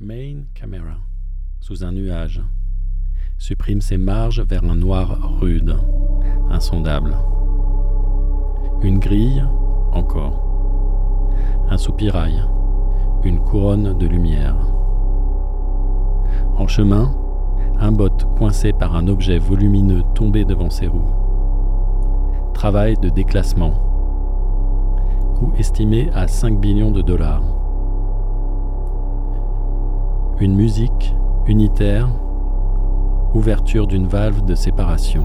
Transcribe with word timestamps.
Main 0.00 0.44
Camera, 0.54 0.94
sous 1.58 1.82
un 1.82 1.90
nuage, 1.90 2.40
supprime 3.36 3.80
ses 3.80 3.96
marges 3.96 4.40
vers 4.40 4.62
un 4.62 4.76
noir 4.76 5.18
rude, 5.40 5.76
insondable. 6.50 7.16
Une 8.80 9.00
grille, 9.00 9.44
encore. 9.90 11.34
Un 11.68 11.76
soupirail, 11.76 12.40
une 13.24 13.40
couronne 13.40 13.98
de 13.98 14.06
lumière. 14.06 14.56
En 16.56 16.68
chemin, 16.68 17.12
un 17.80 17.90
bot 17.90 18.24
coincé 18.36 18.72
par 18.72 18.94
un 18.94 19.08
objet 19.08 19.40
volumineux 19.40 20.04
tombé 20.14 20.44
devant 20.44 20.70
ses 20.70 20.86
roues. 20.86 21.10
Travail 22.54 22.94
de 23.02 23.08
déclassement. 23.08 23.74
Coût 25.34 25.52
estimé 25.58 26.08
à 26.14 26.28
5 26.28 26.60
billions 26.60 26.92
de 26.92 27.02
dollars. 27.02 27.57
Une 30.40 30.54
musique 30.54 31.14
unitaire, 31.46 32.08
ouverture 33.34 33.86
d'une 33.86 34.06
valve 34.06 34.44
de 34.44 34.54
séparation. 34.54 35.24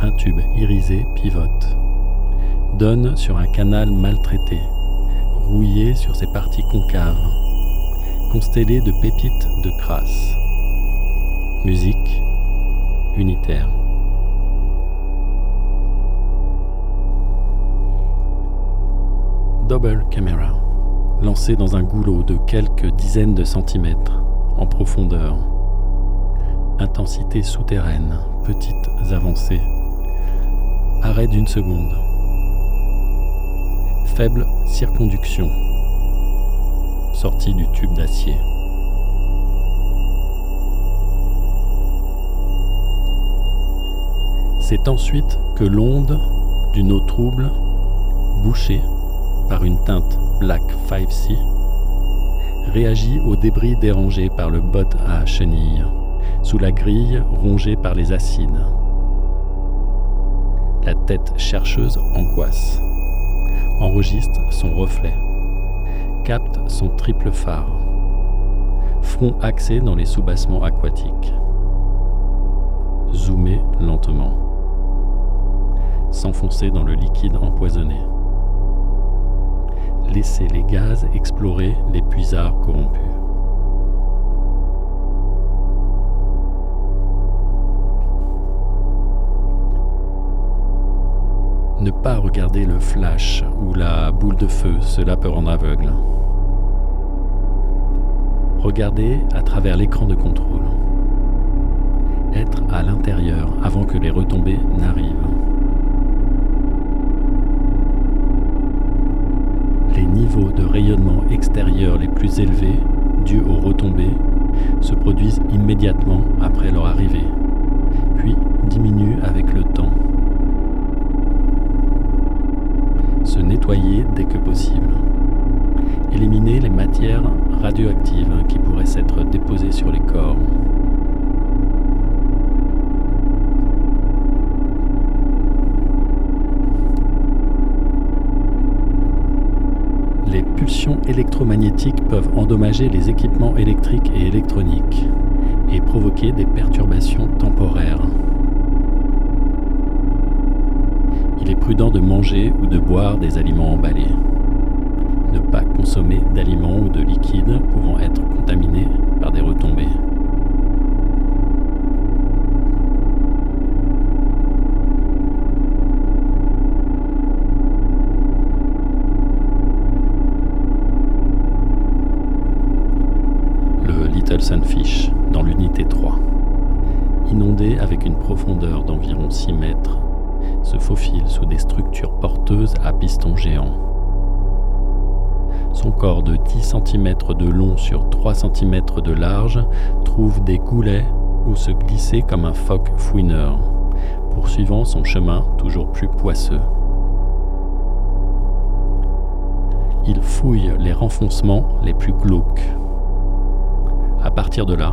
Un 0.00 0.10
tube 0.12 0.40
irisé 0.56 1.06
pivote, 1.14 1.76
donne 2.78 3.16
sur 3.16 3.36
un 3.36 3.46
canal 3.46 3.90
maltraité, 3.90 4.60
rouillé 5.48 5.94
sur 5.94 6.16
ses 6.16 6.26
parties 6.26 6.64
concaves 6.70 7.16
constellé 8.32 8.80
de 8.80 8.92
pépites 9.00 9.48
de 9.62 9.70
crasse. 9.78 10.34
Musique 11.64 12.20
unitaire. 13.16 13.68
Double 19.68 20.04
camera, 20.10 20.52
lancé 21.22 21.56
dans 21.56 21.76
un 21.76 21.82
goulot 21.82 22.22
de 22.22 22.36
quelques 22.46 22.90
dizaines 22.94 23.34
de 23.34 23.44
centimètres 23.44 24.22
en 24.56 24.66
profondeur. 24.66 25.38
Intensité 26.78 27.42
souterraine, 27.42 28.18
petites 28.44 28.90
avancées. 29.12 29.62
Arrêt 31.02 31.26
d'une 31.26 31.46
seconde. 31.46 31.94
Faible 34.14 34.46
circonduction 34.66 35.48
sortie 37.16 37.54
du 37.54 37.66
tube 37.72 37.94
d'acier. 37.94 38.36
C'est 44.60 44.86
ensuite 44.88 45.38
que 45.56 45.64
l'onde 45.64 46.20
d'une 46.72 46.92
eau 46.92 47.00
trouble, 47.00 47.50
bouchée 48.42 48.82
par 49.48 49.64
une 49.64 49.82
teinte 49.84 50.18
Black 50.40 50.62
5C, 50.88 51.36
réagit 52.72 53.20
aux 53.20 53.36
débris 53.36 53.76
dérangés 53.76 54.30
par 54.36 54.50
le 54.50 54.60
bot 54.60 54.84
à 55.06 55.24
chenilles, 55.24 55.84
sous 56.42 56.58
la 56.58 56.72
grille 56.72 57.22
rongée 57.40 57.76
par 57.76 57.94
les 57.94 58.12
acides. 58.12 58.64
La 60.84 60.94
tête 60.94 61.32
chercheuse 61.36 61.98
angoisse, 62.14 62.80
enregistre 63.80 64.40
son 64.52 64.72
reflet 64.74 65.14
capte 66.26 66.58
son 66.66 66.88
triple 66.88 67.30
phare, 67.30 67.70
front 69.00 69.36
axé 69.42 69.78
dans 69.78 69.94
les 69.94 70.06
soubassements 70.06 70.64
aquatiques. 70.64 71.32
Zoomer 73.12 73.62
lentement, 73.78 74.32
s'enfoncer 76.10 76.72
dans 76.72 76.82
le 76.82 76.94
liquide 76.94 77.36
empoisonné. 77.36 78.00
Laisser 80.12 80.48
les 80.48 80.62
gaz 80.62 81.06
explorer 81.14 81.76
les 81.92 82.00
puisards 82.02 82.58
corrompus. 82.60 83.00
Ne 91.80 91.90
pas 91.90 92.16
regarder 92.16 92.64
le 92.64 92.78
flash 92.78 93.44
ou 93.60 93.74
la 93.74 94.10
boule 94.10 94.36
de 94.36 94.46
feu, 94.46 94.76
cela 94.80 95.16
peut 95.16 95.28
rendre 95.28 95.50
aveugle. 95.50 95.92
Regarder 98.58 99.20
à 99.34 99.42
travers 99.42 99.76
l'écran 99.76 100.06
de 100.06 100.14
contrôle. 100.14 100.64
Être 102.34 102.62
à 102.72 102.82
l'intérieur 102.82 103.48
avant 103.62 103.84
que 103.84 103.98
les 103.98 104.10
retombées 104.10 104.58
n'arrivent. 104.78 105.35
De 110.44 110.64
rayonnement 110.64 111.24
extérieur 111.30 111.98
les 111.98 112.08
plus 112.08 112.40
élevés, 112.40 112.78
dus 113.24 113.40
aux 113.40 113.56
retombées, 113.56 114.16
se 114.80 114.94
produisent 114.94 115.40
immédiatement 115.52 116.22
après 116.40 116.70
leur 116.70 116.86
arrivée, 116.86 117.24
puis 118.16 118.36
diminuent 118.68 119.18
avec 119.22 119.52
le 119.54 119.62
temps. 119.62 119.92
Se 123.24 123.38
nettoyer 123.38 124.04
dès 124.14 124.24
que 124.24 124.38
possible. 124.38 124.94
Éliminer 126.12 126.60
les 126.60 126.70
matières 126.70 127.24
radioactives 127.62 128.44
qui 128.46 128.58
pourraient 128.58 128.86
s'être 128.86 129.24
déposées 129.24 129.72
sur 129.72 129.90
les 129.90 130.00
corps. 130.00 130.36
Électromagnétiques 141.08 142.04
peuvent 142.08 142.30
endommager 142.36 142.88
les 142.88 143.10
équipements 143.10 143.56
électriques 143.56 144.10
et 144.14 144.26
électroniques 144.26 145.06
et 145.72 145.80
provoquer 145.80 146.30
des 146.30 146.46
perturbations 146.46 147.26
temporaires. 147.38 148.02
Il 151.40 151.50
est 151.50 151.56
prudent 151.56 151.90
de 151.90 151.98
manger 151.98 152.52
ou 152.62 152.66
de 152.66 152.78
boire 152.78 153.18
des 153.18 153.36
aliments 153.36 153.72
emballés. 153.72 154.14
Ne 155.32 155.40
pas 155.40 155.62
consommer 155.62 156.20
d'aliments 156.34 156.78
ou 156.78 156.88
de 156.88 157.00
liquides 157.00 157.45
Dans 175.32 175.42
l'unité 175.42 175.84
3, 175.84 176.18
inondé 177.30 177.78
avec 177.78 178.04
une 178.04 178.16
profondeur 178.16 178.82
d'environ 178.82 179.30
6 179.30 179.52
mètres, 179.52 179.98
se 180.64 180.78
faufile 180.78 181.28
sous 181.28 181.46
des 181.46 181.58
structures 181.58 182.10
porteuses 182.10 182.74
à 182.84 182.92
pistons 182.92 183.36
géants. 183.36 183.78
Son 185.72 185.92
corps 185.92 186.24
de 186.24 186.34
10 186.36 186.74
cm 186.84 187.14
de 187.38 187.48
long 187.48 187.76
sur 187.76 188.10
3 188.10 188.34
cm 188.34 188.80
de 189.02 189.12
large 189.12 189.64
trouve 190.04 190.42
des 190.42 190.58
goulets 190.58 191.06
où 191.46 191.54
se 191.54 191.70
glisser 191.70 192.22
comme 192.22 192.46
un 192.46 192.54
phoque 192.54 192.90
fouineur, 192.96 193.60
poursuivant 194.34 194.84
son 194.84 195.04
chemin 195.04 195.44
toujours 195.56 195.92
plus 195.92 196.08
poisseux. 196.08 196.60
Il 200.04 200.20
fouille 200.20 200.72
les 200.80 200.92
renfoncements 200.92 201.64
les 201.84 201.94
plus 201.94 202.12
glauques. 202.12 202.74
À 204.26 204.30
partir 204.32 204.66
de 204.66 204.74
là, 204.74 204.92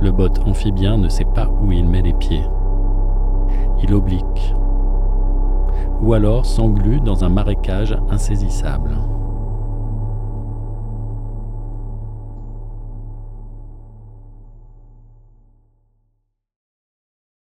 le 0.00 0.10
bot 0.10 0.30
amphibien 0.46 0.96
ne 0.96 1.10
sait 1.10 1.26
pas 1.26 1.50
où 1.60 1.70
il 1.70 1.86
met 1.86 2.00
les 2.00 2.14
pieds. 2.14 2.46
Il 3.82 3.92
oblique, 3.92 4.54
ou 6.00 6.14
alors 6.14 6.46
s'englue 6.46 7.02
dans 7.02 7.24
un 7.24 7.28
marécage 7.28 7.94
insaisissable. 8.08 8.96